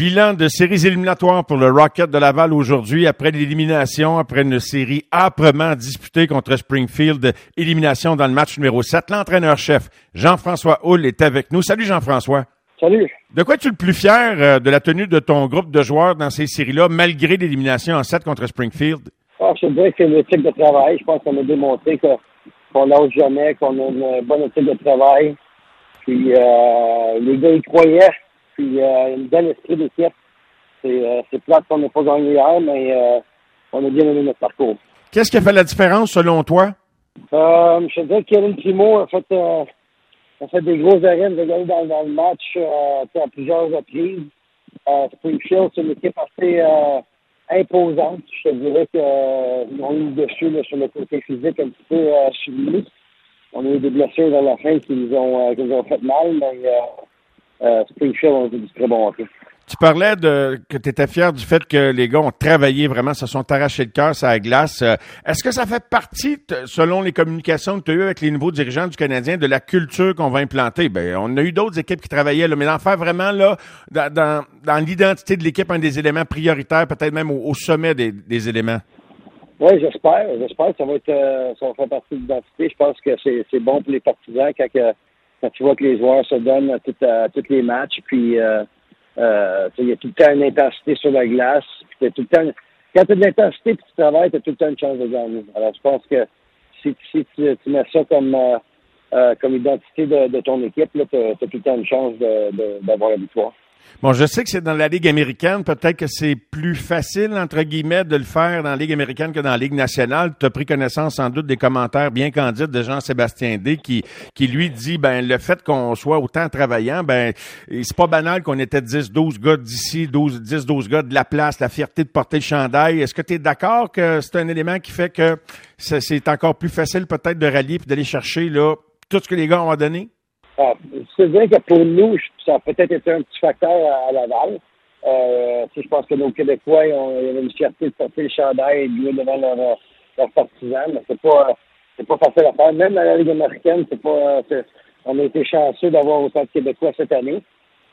Bilan 0.00 0.32
de 0.32 0.48
séries 0.48 0.86
éliminatoires 0.86 1.44
pour 1.44 1.58
le 1.58 1.70
Rocket 1.70 2.10
de 2.10 2.16
Laval 2.16 2.54
aujourd'hui 2.54 3.06
après 3.06 3.30
l'élimination, 3.32 4.16
après 4.16 4.40
une 4.40 4.58
série 4.58 5.04
âprement 5.12 5.74
disputée 5.74 6.26
contre 6.26 6.56
Springfield, 6.56 7.34
élimination 7.54 8.16
dans 8.16 8.26
le 8.26 8.32
match 8.32 8.56
numéro 8.56 8.80
7. 8.80 9.10
L'entraîneur-chef 9.10 9.90
Jean-François 10.14 10.78
Hull 10.84 11.04
est 11.04 11.20
avec 11.20 11.52
nous. 11.52 11.60
Salut 11.60 11.84
Jean-François. 11.84 12.44
Salut. 12.80 13.14
De 13.36 13.42
quoi 13.42 13.56
es-tu 13.56 13.68
le 13.68 13.76
plus 13.76 13.92
fier 13.92 14.36
euh, 14.38 14.58
de 14.58 14.70
la 14.70 14.80
tenue 14.80 15.06
de 15.06 15.18
ton 15.18 15.46
groupe 15.48 15.70
de 15.70 15.82
joueurs 15.82 16.16
dans 16.16 16.30
ces 16.30 16.46
séries-là, 16.46 16.88
malgré 16.88 17.36
l'élimination 17.36 17.96
en 17.96 18.02
7 18.02 18.24
contre 18.24 18.46
Springfield? 18.46 19.10
Ah, 19.38 19.52
je 19.60 19.66
dirais 19.66 19.90
que 19.90 19.96
c'est 19.98 20.08
l'éthique 20.08 20.42
de 20.42 20.50
travail. 20.52 20.96
Je 20.98 21.04
pense 21.04 21.22
qu'on 21.22 21.38
a 21.38 21.42
démontré 21.42 21.98
qu'on 21.98 22.86
lâche 22.86 23.12
jamais, 23.14 23.54
qu'on 23.56 23.78
a 23.78 23.90
une 23.90 24.26
bonne 24.26 24.44
éthique 24.44 24.64
de 24.64 24.82
travail. 24.82 25.36
Puis 26.06 26.32
euh, 26.32 27.18
les 27.20 27.36
gars 27.36 27.52
y 27.52 27.60
croyaient. 27.60 28.08
Puis 28.60 28.78
euh, 28.78 29.16
une 29.16 29.28
belle 29.28 29.46
esprit 29.46 29.76
d'équipe. 29.76 30.12
C'est 30.82 30.88
euh, 30.88 31.38
plate 31.46 31.64
qu'on 31.68 31.78
n'a 31.78 31.88
pas 31.88 32.02
gagné 32.02 32.32
hier, 32.32 32.60
mais 32.60 32.92
euh, 32.92 33.20
on 33.72 33.86
a 33.86 33.88
bien 33.88 34.04
aimé 34.04 34.22
notre 34.22 34.38
parcours. 34.38 34.76
Qu'est-ce 35.10 35.30
qui 35.30 35.38
a 35.38 35.40
fait 35.40 35.52
la 35.52 35.64
différence 35.64 36.12
selon 36.12 36.42
toi? 36.42 36.74
Euh, 37.32 37.88
je 37.88 38.00
te 38.00 38.06
dirais 38.06 38.22
que 38.22 38.34
Kevin 38.34 38.56
Primo 38.56 38.98
a 38.98 39.06
fait 39.06 39.24
euh, 39.32 39.64
on 40.40 40.48
fait 40.48 40.60
des 40.60 40.76
gros 40.78 41.02
arrêts 41.04 41.30
de 41.30 41.44
gagner 41.44 41.64
dans, 41.64 41.86
dans, 41.86 42.02
le 42.02 42.12
match 42.12 42.56
à 42.56 43.28
plusieurs 43.32 43.70
reprises. 43.70 44.24
Springfield, 45.14 45.70
c'est 45.74 45.82
une 45.82 45.90
équipe 45.92 46.18
assez 46.18 46.62
imposante. 47.50 48.22
Je 48.42 48.50
te 48.50 48.54
dirais 48.54 48.86
qu'ils 48.90 49.82
ont 49.82 49.94
eu 49.94 50.10
dessus 50.12 50.50
là, 50.50 50.62
sur 50.64 50.76
le 50.76 50.88
côté 50.88 51.20
physique 51.22 51.60
un 51.60 51.68
petit 51.68 51.84
peu 51.88 52.08
suivi. 52.32 52.84
On 53.52 53.66
a 53.66 53.68
eu 53.68 53.78
des 53.78 53.90
blessures 53.90 54.30
dans 54.30 54.42
la 54.42 54.56
fin 54.58 54.78
qui 54.78 54.92
nous 54.92 55.14
ont, 55.14 55.54
qui 55.54 55.62
nous 55.62 55.74
ont 55.74 55.84
fait 55.84 56.02
mal, 56.02 56.38
mais 56.40 56.70
Springfield 57.90 58.32
ont 58.32 58.46
été 58.46 58.58
du 58.58 58.68
très 58.68 58.86
bon 58.86 59.08
hockey. 59.08 59.26
Tu 59.70 59.76
parlais 59.76 60.16
de 60.16 60.58
que 60.68 60.76
tu 60.76 60.88
étais 60.88 61.06
fier 61.06 61.32
du 61.32 61.44
fait 61.44 61.64
que 61.64 61.92
les 61.92 62.08
gars 62.08 62.18
ont 62.18 62.32
travaillé 62.32 62.88
vraiment, 62.88 63.14
se 63.14 63.26
sont 63.26 63.52
arrachés 63.52 63.84
le 63.84 63.92
cœur 63.92 64.16
sur 64.16 64.26
la 64.26 64.40
glace. 64.40 64.82
Euh, 64.82 64.96
est-ce 65.24 65.44
que 65.44 65.52
ça 65.52 65.64
fait 65.64 65.84
partie, 65.88 66.38
selon 66.66 67.02
les 67.02 67.12
communications 67.12 67.78
que 67.78 67.84
tu 67.84 67.90
as 67.92 67.94
eues 67.94 68.02
avec 68.02 68.20
les 68.20 68.32
nouveaux 68.32 68.50
dirigeants 68.50 68.88
du 68.88 68.96
Canadien, 68.96 69.36
de 69.36 69.46
la 69.46 69.60
culture 69.60 70.12
qu'on 70.16 70.28
va 70.28 70.40
implanter? 70.40 70.88
Ben, 70.88 71.16
on 71.16 71.36
a 71.36 71.42
eu 71.42 71.52
d'autres 71.52 71.78
équipes 71.78 72.00
qui 72.00 72.08
travaillaient, 72.08 72.48
là, 72.48 72.56
mais 72.56 72.64
d'en 72.64 72.80
faire 72.80 72.96
vraiment 72.96 73.30
là, 73.30 73.56
dans, 73.92 74.12
dans, 74.12 74.44
dans 74.64 74.84
l'identité 74.84 75.36
de 75.36 75.44
l'équipe, 75.44 75.70
un 75.70 75.78
des 75.78 76.00
éléments 76.00 76.24
prioritaires, 76.24 76.88
peut-être 76.88 77.14
même 77.14 77.30
au, 77.30 77.50
au 77.50 77.54
sommet 77.54 77.94
des, 77.94 78.10
des, 78.10 78.48
éléments. 78.48 78.80
Oui, 79.60 79.78
j'espère. 79.78 80.26
J'espère 80.40 80.72
que 80.72 80.78
ça 80.78 80.84
va 80.84 80.94
être 80.94 81.08
euh, 81.10 81.54
ça 81.60 81.68
va 81.68 81.74
faire 81.74 81.88
partie 81.88 82.16
de 82.16 82.20
l'identité. 82.22 82.70
Je 82.70 82.76
pense 82.76 83.00
que 83.02 83.10
c'est 83.22 83.60
bon 83.60 83.80
pour 83.82 83.92
les 83.92 84.00
partisans 84.00 84.50
quand, 84.56 84.94
quand 85.40 85.50
tu 85.50 85.62
vois 85.62 85.76
que 85.76 85.84
les 85.84 85.98
joueurs 85.98 86.24
se 86.26 86.34
donnent 86.34 86.70
à, 86.70 86.78
tout, 86.78 86.94
à, 87.02 87.28
tous 87.28 87.44
les 87.48 87.62
matchs. 87.62 88.00
Puis 88.06 88.38
euh, 88.38 88.64
euh, 89.18 89.68
il 89.78 89.88
y 89.88 89.92
a 89.92 89.96
tout 89.96 90.08
le 90.08 90.24
temps 90.24 90.32
une 90.32 90.44
intensité 90.44 90.94
sur 90.96 91.10
la 91.10 91.26
glace. 91.26 91.64
Puis 91.98 92.12
tout 92.12 92.22
le 92.22 92.28
temps, 92.28 92.52
quand 92.94 93.04
tu 93.04 93.12
as 93.12 93.14
de 93.14 93.24
l'intensité 93.24 93.70
et 93.70 93.76
tu 93.76 93.82
travailles, 93.96 94.30
tu 94.30 94.36
as 94.36 94.40
tout 94.40 94.50
le 94.50 94.56
temps 94.56 94.68
une 94.68 94.78
chance 94.78 94.98
de 94.98 95.06
gagner. 95.06 95.44
Alors, 95.54 95.72
je 95.74 95.80
pense 95.80 96.02
que 96.06 96.26
si, 96.82 96.94
si 97.10 97.26
tu, 97.34 97.56
tu, 97.62 97.70
mets 97.70 97.84
ça 97.92 98.04
comme, 98.04 98.34
euh, 98.34 98.58
euh, 99.12 99.34
comme 99.40 99.56
identité 99.56 100.06
de, 100.06 100.28
de, 100.28 100.40
ton 100.40 100.62
équipe, 100.62 100.90
tu 100.92 101.00
as, 101.00 101.34
tout 101.34 101.48
le 101.52 101.60
temps 101.60 101.76
une 101.76 101.86
chance 101.86 102.14
d'avoir 102.82 103.10
la 103.10 103.16
victoire. 103.16 103.52
Bon, 104.02 104.14
je 104.14 104.24
sais 104.24 104.42
que 104.44 104.48
c'est 104.48 104.62
dans 104.62 104.72
la 104.72 104.88
Ligue 104.88 105.06
américaine. 105.06 105.62
Peut-être 105.62 105.98
que 105.98 106.06
c'est 106.06 106.34
plus 106.34 106.74
facile, 106.74 107.34
entre 107.34 107.62
guillemets, 107.64 108.02
de 108.02 108.16
le 108.16 108.24
faire 108.24 108.62
dans 108.62 108.70
la 108.70 108.76
Ligue 108.76 108.94
américaine 108.94 109.30
que 109.30 109.40
dans 109.40 109.50
la 109.50 109.58
Ligue 109.58 109.74
nationale. 109.74 110.32
Tu 110.40 110.46
as 110.46 110.50
pris 110.50 110.64
connaissance 110.64 111.16
sans 111.16 111.28
doute 111.28 111.46
des 111.46 111.58
commentaires 111.58 112.10
bien 112.10 112.30
candides 112.30 112.70
de 112.70 112.82
Jean-Sébastien 112.82 113.58
D 113.58 113.76
qui, 113.76 114.02
qui 114.34 114.46
lui 114.46 114.70
dit, 114.70 114.96
ben, 114.96 115.28
le 115.28 115.36
fait 115.36 115.62
qu'on 115.62 115.94
soit 115.94 116.18
autant 116.18 116.48
travaillant, 116.48 117.04
ben, 117.04 117.34
c'est 117.70 117.94
pas 117.94 118.06
banal 118.06 118.42
qu'on 118.42 118.58
était 118.58 118.80
10, 118.80 119.12
12 119.12 119.38
gars 119.38 119.58
d'ici, 119.58 120.08
12, 120.08 120.40
10, 120.40 120.64
12 120.64 120.88
gars 120.88 121.02
de 121.02 121.12
la 121.12 121.26
place, 121.26 121.60
la 121.60 121.68
fierté 121.68 122.02
de 122.02 122.08
porter 122.08 122.38
le 122.38 122.42
chandail. 122.42 123.02
Est-ce 123.02 123.12
que 123.12 123.20
tu 123.20 123.34
es 123.34 123.38
d'accord 123.38 123.92
que 123.92 124.22
c'est 124.22 124.36
un 124.36 124.48
élément 124.48 124.78
qui 124.78 124.92
fait 124.92 125.10
que 125.10 125.36
c'est 125.76 126.26
encore 126.26 126.56
plus 126.56 126.70
facile 126.70 127.06
peut-être 127.06 127.38
de 127.38 127.46
rallier 127.46 127.78
puis 127.78 127.86
d'aller 127.86 128.04
chercher, 128.04 128.48
là, 128.48 128.76
tout 129.10 129.20
ce 129.22 129.28
que 129.28 129.34
les 129.34 129.46
gars 129.46 129.60
ont 129.60 129.76
donné? 129.76 130.08
Ah, 130.10 130.19
c'est 131.16 131.26
vrai 131.26 131.48
que 131.48 131.58
pour 131.60 131.84
nous, 131.84 132.16
ça 132.44 132.54
a 132.54 132.58
peut-être 132.58 132.92
été 132.92 133.12
un 133.12 133.22
petit 133.22 133.38
facteur 133.40 133.70
à, 133.70 134.08
à 134.08 134.12
Laval. 134.12 134.58
Euh, 135.06 135.66
je 135.74 135.88
pense 135.88 136.06
que 136.06 136.14
nos 136.14 136.30
Québécois, 136.30 136.86
ils, 136.86 136.92
ont, 136.92 137.18
ils 137.20 137.28
avaient 137.30 137.42
une 137.42 137.52
fierté 137.52 137.86
de 137.86 137.94
porter 137.94 138.24
le 138.24 138.28
chandail 138.28 138.82
et 138.82 138.88
de 138.88 138.96
jouer 138.96 139.12
devant 139.12 139.36
leurs 139.36 139.78
leur 140.18 140.30
partisans, 140.32 140.90
mais 140.92 141.02
c'est 141.08 141.20
pas 141.20 141.56
c'est 141.96 142.06
pas 142.06 142.18
facile 142.18 142.46
à 142.46 142.52
faire. 142.52 142.72
Même 142.72 142.94
dans 142.94 143.02
la 143.02 143.16
Ligue 143.16 143.30
américaine, 143.30 143.86
c'est 143.88 144.00
pas 144.00 144.42
on 145.06 145.18
a 145.18 145.22
été 145.22 145.44
chanceux 145.44 145.90
d'avoir 145.90 146.20
autant 146.22 146.42
de 146.42 146.48
Québécois 146.48 146.92
cette 146.96 147.12
année. 147.12 147.42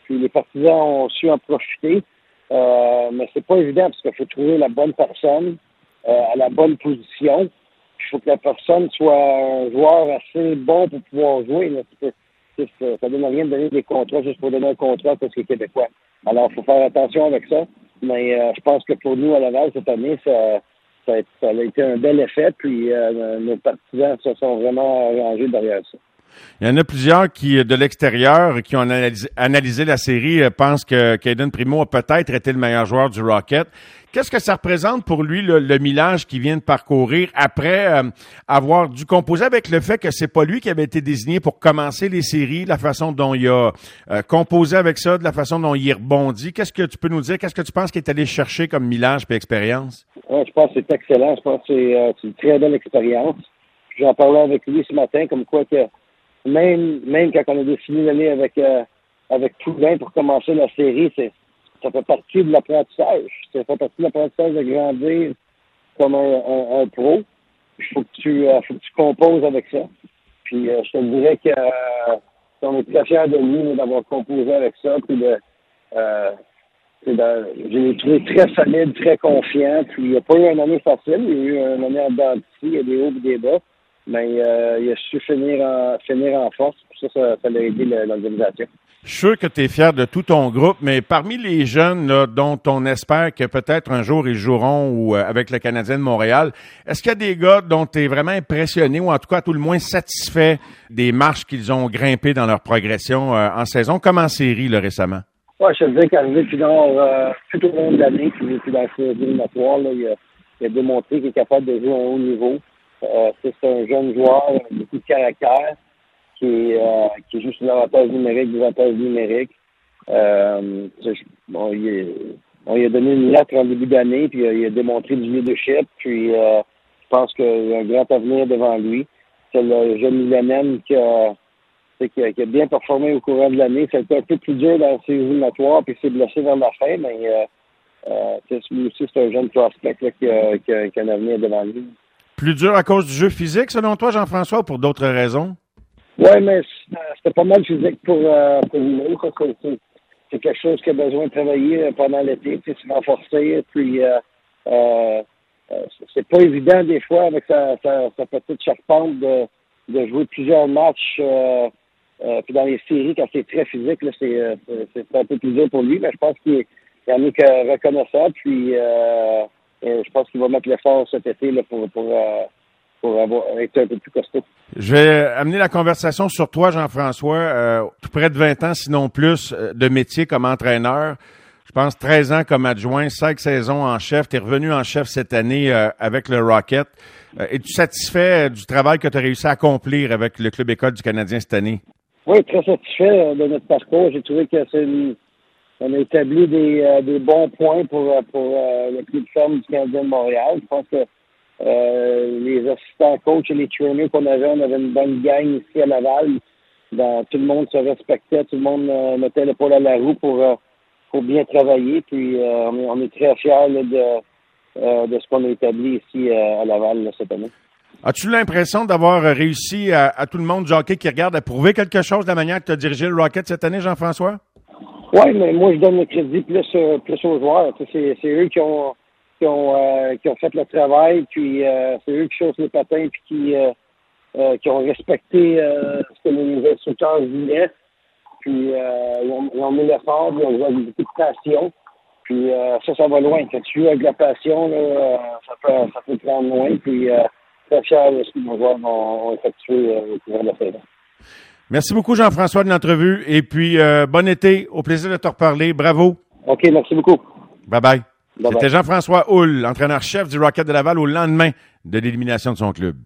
Puis 0.04 0.18
les 0.18 0.30
partisans 0.30 0.82
ont 0.82 1.10
su 1.10 1.30
en 1.30 1.38
profiter. 1.38 2.04
Euh, 2.52 3.10
mais 3.12 3.30
c'est 3.34 3.46
pas 3.46 3.58
évident 3.58 3.90
parce 3.90 4.02
qu'il 4.02 4.14
faut 4.14 4.26
trouver 4.26 4.58
la 4.58 4.70
bonne 4.70 4.94
personne 4.94 5.58
euh, 6.08 6.22
à 6.34 6.36
la 6.38 6.50
bonne 6.50 6.78
position. 6.78 7.50
Il 8.00 8.10
faut 8.10 8.20
que 8.20 8.30
la 8.30 8.38
personne 8.38 8.90
soit 8.92 9.14
un 9.14 9.72
joueur 9.72 10.08
assez 10.18 10.56
bon 10.56 10.88
pour 10.88 11.02
pouvoir 11.04 11.46
jouer. 11.46 11.70
Là 11.70 11.82
ça 12.80 13.10
donne 13.10 13.26
rien 13.26 13.46
de 13.46 13.50
donner 13.50 13.70
des 13.70 13.84
contrats 13.84 14.22
juste 14.22 14.40
pour 14.40 14.52
donner 14.52 14.70
un 14.70 14.76
contrat 14.76 15.16
parce 15.16 15.34
que 15.34 15.42
Québécois. 15.42 15.88
Alors, 16.26 16.50
il 16.52 16.56
faut 16.56 16.64
faire 16.64 16.86
attention 16.86 17.26
avec 17.26 17.46
ça. 17.48 17.66
Mais 18.02 18.40
euh, 18.40 18.54
je 18.56 18.62
pense 18.62 18.84
que 18.86 18.94
pour 18.94 19.18
nous, 19.18 19.34
à 19.34 19.40
Laval, 19.40 19.72
cette 19.74 19.90
année, 19.90 20.20
ça, 20.24 20.62
a, 21.08 21.54
été 21.54 21.82
un 21.82 21.98
bel 21.98 22.20
effet. 22.20 22.52
Puis 22.58 22.92
euh, 22.92 23.40
nos 23.40 23.58
partisans 23.58 24.18
se 24.24 24.34
sont 24.36 24.58
vraiment 24.58 25.12
rangés 25.12 25.48
derrière 25.48 25.82
ça. 25.92 25.98
Il 26.60 26.68
y 26.68 26.70
en 26.70 26.78
a 26.78 26.84
plusieurs 26.84 27.32
qui, 27.32 27.64
de 27.64 27.76
l'extérieur, 27.76 28.62
qui 28.64 28.76
ont 28.76 28.88
analysé, 29.36 29.86
la 29.86 29.98
série, 29.98 30.42
euh, 30.42 30.50
pensent 30.50 30.86
que 30.86 31.16
Caden 31.18 31.52
Primo 31.52 31.82
a 31.82 31.86
peut-être 31.86 32.34
été 32.34 32.52
le 32.52 32.58
meilleur 32.58 32.86
joueur 32.86 33.10
du 33.10 33.22
Rocket. 33.22 33.68
Qu'est-ce 34.12 34.32
que 34.32 34.40
ça 34.40 34.54
représente 34.54 35.06
pour 35.06 35.24
lui, 35.24 35.42
le, 35.42 35.60
le 35.60 35.78
millage 35.78 36.26
qu'il 36.26 36.42
vient 36.42 36.58
de 36.58 36.62
parcourir 36.62 37.30
après 37.36 37.86
euh, 37.88 38.04
avoir 38.48 38.90
dû 38.90 39.06
composer 39.06 39.46
avec 39.46 39.70
le 39.70 39.80
fait 39.82 40.00
que 40.00 40.10
c'est 40.10 40.28
pas 40.28 40.46
lui 40.46 40.60
qui 40.60 40.70
avait 40.70 40.86
été 40.86 41.02
désigné 41.02 41.40
pour 41.40 41.60
commencer 41.60 42.10
les 42.10 42.24
séries, 42.24 42.66
la 42.66 42.78
façon 42.78 43.12
dont 43.12 43.36
il 43.36 43.48
a 43.48 43.72
euh, 44.10 44.22
composé 44.24 44.78
avec 44.78 44.98
ça, 44.98 45.18
de 45.18 45.24
la 45.24 45.34
façon 45.34 45.60
dont 45.60 45.76
il 45.76 45.94
rebondit? 45.94 46.54
Qu'est-ce 46.54 46.74
que 46.74 46.84
tu 46.84 46.98
peux 46.98 47.10
nous 47.10 47.22
dire? 47.22 47.38
Qu'est-ce 47.38 47.54
que 47.54 47.62
tu 47.62 47.72
penses 47.72 47.92
qu'il 47.92 48.00
est 48.00 48.10
allé 48.10 48.26
chercher 48.26 48.68
comme 48.68 48.86
millage 48.86 49.24
et 49.30 49.36
expérience? 49.36 50.08
Ouais, 50.30 50.44
je 50.48 50.52
pense 50.54 50.74
que 50.74 50.80
c'est 50.80 50.96
excellent. 50.96 51.36
Je 51.36 51.42
pense 51.42 51.62
que 51.68 52.14
c'est 52.22 52.28
une 52.28 52.34
très 52.34 52.58
belle 52.58 52.74
expérience. 52.74 53.36
J'en 54.00 54.14
parlais 54.14 54.42
avec 54.42 54.66
lui 54.66 54.86
ce 54.88 54.96
matin, 54.96 55.28
comme 55.28 55.46
quoi 55.46 55.66
que 55.66 55.76
même, 56.46 57.02
même 57.06 57.32
quand 57.32 57.44
on 57.48 57.62
a 57.62 57.64
décidé 57.64 58.06
d'aller 58.06 58.30
avec, 58.30 58.58
euh, 58.58 58.84
avec 59.30 59.58
Poulain 59.60 59.98
pour 59.98 60.12
commencer 60.14 60.54
la 60.54 60.70
série, 60.70 61.12
c'est, 61.16 61.32
ça 61.84 61.92
fait 61.92 62.06
partie 62.06 62.44
de 62.44 62.52
l'apprentissage. 62.52 63.30
Ça 63.54 63.64
fait 63.64 63.78
partie 63.78 63.96
de 64.00 64.04
l'apprentissage 64.04 64.54
de 64.54 64.64
grandir 64.64 65.34
comme 66.00 66.16
un, 66.16 66.82
un, 66.82 66.88
pro. 66.88 67.22
Il 67.80 67.86
faut 67.94 68.02
que 68.02 68.22
tu, 68.22 68.48
euh, 68.48 68.62
faut 68.62 68.74
que 68.76 68.80
tu 68.80 68.92
composes 68.96 69.44
avec 69.44 69.66
ça. 69.72 69.80
Puis 70.44 70.70
euh, 70.70 70.82
je 70.84 70.92
te 70.92 70.98
dirais 70.98 71.38
que 71.44 71.50
euh, 71.50 72.16
on 72.62 72.80
est 72.80 72.92
très 72.92 73.06
fiers 73.06 73.28
de 73.28 73.38
lui 73.38 73.76
d'avoir 73.76 74.04
composé 74.06 74.54
avec 74.54 74.74
ça. 74.82 74.96
Puis 75.08 75.18
de, 75.18 75.38
euh, 75.96 76.32
je 77.06 77.12
l'ai 77.78 77.98
trouvé 77.98 78.24
très 78.26 78.54
solide, 78.54 78.94
très 78.96 79.18
confiant. 79.18 79.84
Puis 79.90 80.04
il 80.04 80.12
n'y 80.12 80.18
a 80.18 80.22
pas 80.22 80.38
eu 80.38 80.52
une 80.52 80.60
année 80.60 80.80
facile. 80.80 81.26
Il 81.28 81.30
y 81.30 81.32
a 81.32 81.44
eu 81.44 81.76
une 81.76 81.84
année 81.84 82.02
en 82.02 82.12
dentiste. 82.12 82.46
Il 82.64 82.74
y 82.74 82.80
a 82.80 82.84
des 82.84 83.02
hauts 83.02 83.14
et 83.16 83.20
des 83.20 83.38
bas 83.38 83.60
mais 84.08 84.42
euh, 84.42 84.80
il 84.80 84.92
a 84.92 84.96
su 84.96 85.20
finir 85.20 85.64
en, 85.66 85.98
finir 86.06 86.40
en 86.40 86.50
force. 86.52 86.78
Puis 86.90 87.00
ça, 87.02 87.08
ça, 87.14 87.38
ça 87.42 87.48
a 87.48 87.60
aidé 87.60 87.86
l'organisation. 87.86 88.68
Je 89.04 89.10
suis 89.12 89.20
sûr 89.20 89.38
que 89.38 89.48
tu 89.48 89.62
es 89.62 89.68
fier 89.70 89.94
de 89.94 90.04
tout 90.06 90.24
ton 90.24 90.50
groupe, 90.50 90.78
mais 90.82 91.02
parmi 91.02 91.38
les 91.38 91.66
jeunes 91.66 92.08
là, 92.08 92.26
dont 92.28 92.60
on 92.68 92.86
espère 92.86 93.34
que 93.34 93.46
peut-être 93.46 93.92
un 93.92 94.02
jour 94.02 94.28
ils 94.28 94.36
joueront 94.36 94.90
ou 94.90 95.16
euh, 95.16 95.24
avec 95.24 95.50
le 95.50 95.60
Canadien 95.60 95.98
de 95.98 96.04
Montréal, 96.04 96.52
est-ce 96.86 97.02
qu'il 97.02 97.12
y 97.12 97.14
a 97.14 97.16
des 97.16 97.38
gars 97.38 97.62
dont 97.62 97.86
tu 97.86 98.00
es 98.00 98.08
vraiment 98.08 98.32
impressionné 98.32 99.00
ou 99.00 99.10
en 99.10 99.18
tout 99.18 99.28
cas 99.30 99.38
à 99.38 99.42
tout 99.42 99.54
le 99.54 99.60
moins 99.60 99.80
satisfait 99.80 100.60
des 100.90 101.12
marches 101.14 101.46
qu'ils 101.46 101.72
ont 101.72 101.88
grimpées 101.88 102.34
dans 102.34 102.46
leur 102.46 102.60
progression 102.60 103.34
euh, 103.34 103.50
en 103.56 103.66
saison, 103.66 104.00
comme 104.00 104.18
en 104.18 104.28
série 104.28 104.68
là, 104.68 104.80
récemment? 104.80 105.22
Oui, 105.60 105.72
je 105.80 105.86
te 105.86 106.02
dis 106.02 106.10
qu'arrivé 106.10 106.44
puis 106.44 106.62
euh, 106.62 107.32
tout 107.52 107.66
au 107.66 107.76
long 107.76 107.92
de 107.92 107.98
l'année, 107.98 108.32
puis, 108.38 108.60
puis 108.60 108.72
dans 108.72 108.82
la 108.82 108.96
série 108.96 109.12
éliminatoire, 109.12 109.80
il, 109.80 110.08
a, 110.08 110.16
il 110.60 110.68
a 110.68 110.70
démontré 110.70 111.20
qu'il 111.20 111.28
est 111.28 111.32
capable 111.32 111.66
de 111.66 111.80
jouer 111.80 111.94
à 111.94 111.96
un 111.96 112.00
haut 112.00 112.20
niveau. 112.20 112.60
Euh, 113.04 113.32
c'est 113.42 113.54
un 113.64 113.86
jeune 113.86 114.14
joueur 114.16 114.52
beaucoup 114.72 114.98
de 114.98 115.04
caractère 115.08 115.76
qui, 116.38 116.74
euh, 116.74 117.08
qui 117.30 117.42
joue 117.42 117.52
sur 117.54 117.66
l'avantage 117.66 118.10
numérique, 118.10 118.52
des 118.52 118.62
avantages 118.62 118.94
numériques. 118.94 119.52
Euh, 120.10 120.88
bon, 121.48 121.74
il, 121.74 122.38
on 122.66 122.76
lui 122.76 122.86
a 122.86 122.90
donné 122.90 123.14
une 123.14 123.32
lettre 123.32 123.56
en 123.56 123.66
début 123.66 123.86
d'année, 123.86 124.28
puis 124.28 124.40
il 124.40 124.66
a 124.66 124.70
démontré 124.70 125.16
du 125.16 125.30
leadership, 125.30 125.88
puis 125.98 126.34
euh, 126.34 126.62
je 127.04 127.08
pense 127.10 127.34
qu'il 127.34 127.46
a 127.46 127.80
un 127.80 127.86
grand 127.86 128.12
avenir 128.12 128.48
devant 128.48 128.78
lui. 128.78 129.08
C'est 129.52 129.62
le 129.62 129.98
jeune 129.98 130.26
millénaire 130.26 130.64
qui 130.86 130.96
a, 130.96 131.34
qui, 132.00 132.24
a, 132.24 132.28
a 132.28 132.46
bien 132.46 132.68
performé 132.68 133.14
au 133.14 133.22
courant 133.22 133.50
de 133.50 133.56
l'année. 133.58 133.88
C'était 133.92 134.18
un 134.18 134.22
peu 134.22 134.38
plus 134.38 134.56
dur 134.56 134.78
dans 134.78 135.02
ses 135.06 135.14
éliminatoires, 135.14 135.84
puis 135.84 135.98
s'est 136.02 136.10
blessé 136.10 136.42
vers 136.42 136.58
la 136.58 136.72
fin, 136.72 136.98
mais 136.98 137.18
euh, 137.24 137.46
euh, 138.10 138.60
lui 138.72 138.88
aussi, 138.88 139.06
c'est 139.14 139.24
un 139.24 139.32
jeune 139.32 139.50
prospect 139.50 139.96
là, 140.02 140.10
a, 140.10 140.52
a, 140.54 140.58
qui 140.58 141.00
a 141.00 141.04
un 141.04 141.08
avenir 141.08 141.40
devant 141.40 141.64
lui. 141.64 141.86
Plus 142.38 142.54
dur 142.54 142.76
à 142.76 142.84
cause 142.84 143.08
du 143.08 143.14
jeu 143.14 143.30
physique, 143.30 143.72
selon 143.72 143.96
toi, 143.96 144.12
Jean-François, 144.12 144.60
ou 144.60 144.64
pour 144.64 144.78
d'autres 144.78 145.08
raisons? 145.08 145.56
Oui, 146.20 146.40
mais 146.40 146.62
c'était 147.16 147.34
pas 147.34 147.44
mal 147.44 147.66
physique 147.66 148.00
pour, 148.06 148.20
euh, 148.24 148.62
pour 148.70 148.80
lui. 148.80 149.18
c'est 150.30 150.40
quelque 150.40 150.62
chose 150.62 150.80
qui 150.84 150.92
a 150.92 150.94
besoin 150.94 151.26
de 151.26 151.32
travailler 151.32 151.92
pendant 151.98 152.22
l'été, 152.22 152.62
se 152.64 152.94
renforcer. 152.94 153.66
Puis 153.74 154.02
c'est 156.14 156.28
pas 156.28 156.42
évident 156.42 156.84
des 156.84 157.02
fois 157.02 157.24
avec 157.24 157.44
sa, 157.48 157.76
sa, 157.82 158.26
petite 158.28 158.64
charpente 158.64 159.20
de, 159.20 159.48
de 159.90 160.08
jouer 160.08 160.26
plusieurs 160.26 160.68
matchs. 160.68 161.20
puis 161.20 162.54
dans 162.54 162.66
les 162.66 162.80
séries, 162.88 163.16
quand 163.16 163.28
c'est 163.34 163.48
très 163.48 163.66
physique, 163.66 164.00
c'est, 164.20 164.58
un 165.16 165.26
peu 165.26 165.40
plus 165.40 165.54
dur 165.54 165.70
pour 165.72 165.82
lui, 165.82 165.98
mais 165.98 166.12
je 166.12 166.18
pense 166.18 166.38
qu'il 166.44 166.66
y 167.08 167.12
en 167.12 167.28
a 167.28 167.32
que 167.32 167.72
reconnaissant. 167.72 168.30
Puis 168.32 168.76
je 169.84 170.10
pense 170.12 170.30
qu'il 170.30 170.42
va 170.42 170.48
mettre 170.48 170.70
l'effort 170.70 171.08
cet 171.10 171.28
été 171.28 171.52
là, 171.52 171.62
pour, 171.70 171.90
pour, 171.90 172.14
pour 173.02 173.22
avoir, 173.22 173.44
être 173.60 173.78
un 173.78 173.88
peu 173.88 173.98
plus 173.98 174.12
costaud. 174.12 174.44
Je 174.76 174.94
vais 174.94 175.26
amener 175.36 175.58
la 175.58 175.70
conversation 175.70 176.30
sur 176.30 176.50
toi, 176.50 176.72
Jean-François. 176.72 177.38
Euh, 177.38 177.84
tout 178.02 178.10
près 178.10 178.30
de 178.30 178.38
20 178.38 178.64
ans, 178.64 178.74
sinon 178.74 179.10
plus, 179.10 179.54
euh, 179.54 179.74
de 179.74 179.88
métier 179.88 180.26
comme 180.26 180.46
entraîneur. 180.46 181.16
Je 181.66 181.72
pense 181.72 181.98
13 181.98 182.32
ans 182.32 182.44
comme 182.48 182.66
adjoint, 182.66 183.10
5 183.10 183.40
saisons 183.40 183.84
en 183.84 184.00
chef. 184.00 184.30
Tu 184.30 184.38
es 184.38 184.40
revenu 184.40 184.72
en 184.72 184.84
chef 184.84 185.08
cette 185.08 185.34
année 185.34 185.72
euh, 185.72 185.90
avec 186.00 186.30
le 186.30 186.42
Rocket. 186.42 186.88
Es-tu 187.38 187.72
satisfait 187.74 188.50
du 188.50 188.66
travail 188.66 189.00
que 189.00 189.08
tu 189.08 189.18
as 189.18 189.22
réussi 189.22 189.46
à 189.48 189.52
accomplir 189.52 190.12
avec 190.12 190.40
le 190.40 190.50
Club 190.50 190.70
École 190.70 190.94
du 190.94 191.04
Canadien 191.04 191.40
cette 191.40 191.54
année? 191.54 191.82
Oui, 192.26 192.44
très 192.46 192.64
satisfait 192.64 193.36
de 193.36 193.48
notre 193.48 193.68
parcours. 193.68 194.10
J'ai 194.12 194.22
trouvé 194.24 194.48
que 194.48 194.58
c'est 194.72 194.86
on 195.80 195.94
a 195.94 195.98
établi 195.98 196.48
des, 196.48 197.02
des 197.04 197.20
bons 197.20 197.50
points 197.50 197.86
pour, 197.86 198.14
pour 198.32 198.56
le 198.92 199.02
club 199.04 199.24
ferme 199.34 199.60
du 199.60 199.62
Canadien 199.64 200.04
de 200.04 200.08
Montréal. 200.08 200.60
Je 200.62 200.68
pense 200.68 200.86
que 200.92 201.06
euh, 201.60 202.40
les 202.40 202.70
assistants 202.70 203.18
coachs 203.26 203.50
et 203.50 203.56
les 203.56 203.68
trainers 203.68 204.10
qu'on 204.10 204.26
avait, 204.28 204.46
on 204.46 204.62
avait 204.62 204.78
une 204.78 204.94
bonne 204.94 205.22
gang 205.22 205.60
ici 205.60 205.82
à 205.82 205.88
Laval. 205.88 206.40
Tout 206.92 207.38
le 207.38 207.46
monde 207.46 207.68
se 207.72 207.78
respectait, 207.78 208.44
tout 208.46 208.56
le 208.56 208.62
monde 208.62 208.88
euh, 208.90 209.18
mettait 209.18 209.46
l'épaule 209.46 209.74
à 209.74 209.80
la 209.80 209.96
roue 209.96 210.14
pour, 210.14 210.42
euh, 210.42 210.56
pour 211.12 211.24
bien 211.24 211.44
travailler. 211.46 212.02
Puis 212.02 212.38
on, 212.40 212.78
est, 212.78 212.86
on, 212.86 213.02
est, 213.02 213.12
très 213.12 213.36
fiers 213.36 213.70
de, 213.70 215.08
de 215.08 215.20
ce 215.20 215.28
qu'on 215.30 215.44
a 215.46 215.50
établi 215.50 216.00
ici 216.06 216.32
à 216.32 216.64
Laval 216.64 217.10
cette 217.18 217.32
année. 217.32 217.50
As-tu 218.04 218.30
l'impression 218.30 218.86
d'avoir 218.86 219.24
réussi 219.24 219.92
à, 219.92 220.26
tout 220.30 220.38
le 220.38 220.44
monde 220.44 220.66
du 220.66 220.98
qui 220.98 221.08
regarde 221.10 221.36
à 221.36 221.42
prouver 221.42 221.74
quelque 221.74 222.04
chose 222.04 222.26
de 222.26 222.30
la 222.30 222.36
manière 222.36 222.60
que 222.60 222.66
tu 222.66 222.72
as 222.72 222.76
dirigé 222.76 223.08
le 223.08 223.16
Rocket 223.16 223.48
cette 223.48 223.64
année, 223.64 223.82
Jean-François? 223.82 224.38
Oui, 225.26 225.34
mais 225.34 225.54
moi 225.54 225.74
je 225.74 225.80
donne 225.80 226.00
le 226.00 226.06
crédit 226.06 226.42
plus, 226.42 226.68
plus 227.06 227.26
aux 227.26 227.40
joueurs. 227.40 227.74
C'est 227.92 228.18
eux 228.26 228.48
qui 228.48 228.60
ont 228.60 228.96
qui 229.38 229.46
ont, 229.46 229.76
euh, 229.76 230.16
qui 230.18 230.30
ont 230.30 230.36
fait 230.36 230.54
le 230.54 230.66
travail, 230.66 231.26
puis 231.30 231.66
euh, 231.66 231.98
c'est 232.06 232.12
eux 232.12 232.28
qui 232.28 232.38
chaussent 232.38 232.58
les 232.58 232.70
patins, 232.70 233.08
puis 233.12 233.22
qui, 233.28 233.56
euh, 233.56 234.58
qui 234.58 234.70
ont 234.70 234.80
respecté 234.80 235.58
ce 235.58 236.30
que 236.30 236.30
les 236.30 236.72
instructeurs 236.72 237.22
disaient. 237.22 237.72
Puis 238.42 238.70
ils 238.70 239.32
ont, 239.32 239.50
ils, 239.54 239.62
ont, 239.62 239.72
mis 239.72 239.86
l'effort, 239.86 240.34
ils 240.38 240.46
ont 240.46 240.58
joué 240.58 240.66
avec 240.66 240.78
beaucoup 240.78 241.02
de 241.02 241.18
passion. 241.18 241.72
Puis 242.24 242.52
ça, 242.86 242.96
ça 242.96 243.08
va 243.08 243.20
loin. 243.20 243.46
Quand 243.52 243.62
tu 243.62 243.82
joues 243.82 243.88
avec 243.88 244.04
la 244.04 244.14
passion, 244.14 244.68
là, 244.68 245.40
ça, 245.48 245.54
peut, 245.62 245.92
ça 245.94 246.02
peut 246.06 246.18
prendre 246.18 246.50
loin. 246.50 246.78
Puis 246.78 247.10
très 247.70 247.82
fier 247.84 248.12
de 248.12 248.24
ce 248.24 248.32
que 248.32 248.40
nos 248.40 248.58
joueurs 248.58 248.78
ont, 248.84 249.34
effectué 249.34 249.98
au 249.98 250.20
cours 250.20 250.44
de 250.44 250.48
la 250.48 250.56
saison. 250.56 250.82
Merci 251.70 251.94
beaucoup, 251.94 252.16
Jean-François, 252.16 252.64
de 252.64 252.70
l'entrevue. 252.70 253.24
Et 253.28 253.42
puis, 253.42 253.78
bon 254.10 254.28
été. 254.28 254.68
Au 254.72 254.84
plaisir 254.84 255.10
de 255.12 255.18
te 255.18 255.28
reparler. 255.28 255.74
Bravo. 255.74 256.18
OK, 256.46 256.62
merci 256.72 256.96
beaucoup. 256.96 257.18
Bye-bye. 257.68 258.02
C'était 258.52 258.70
Jean-François 258.70 259.26
Hull, 259.34 259.66
entraîneur-chef 259.66 260.30
du 260.30 260.40
Rocket 260.40 260.68
de 260.68 260.72
Laval 260.72 261.00
au 261.00 261.06
lendemain 261.06 261.52
de 261.84 262.00
l'élimination 262.00 262.54
de 262.54 262.58
son 262.58 262.72
club. 262.72 262.98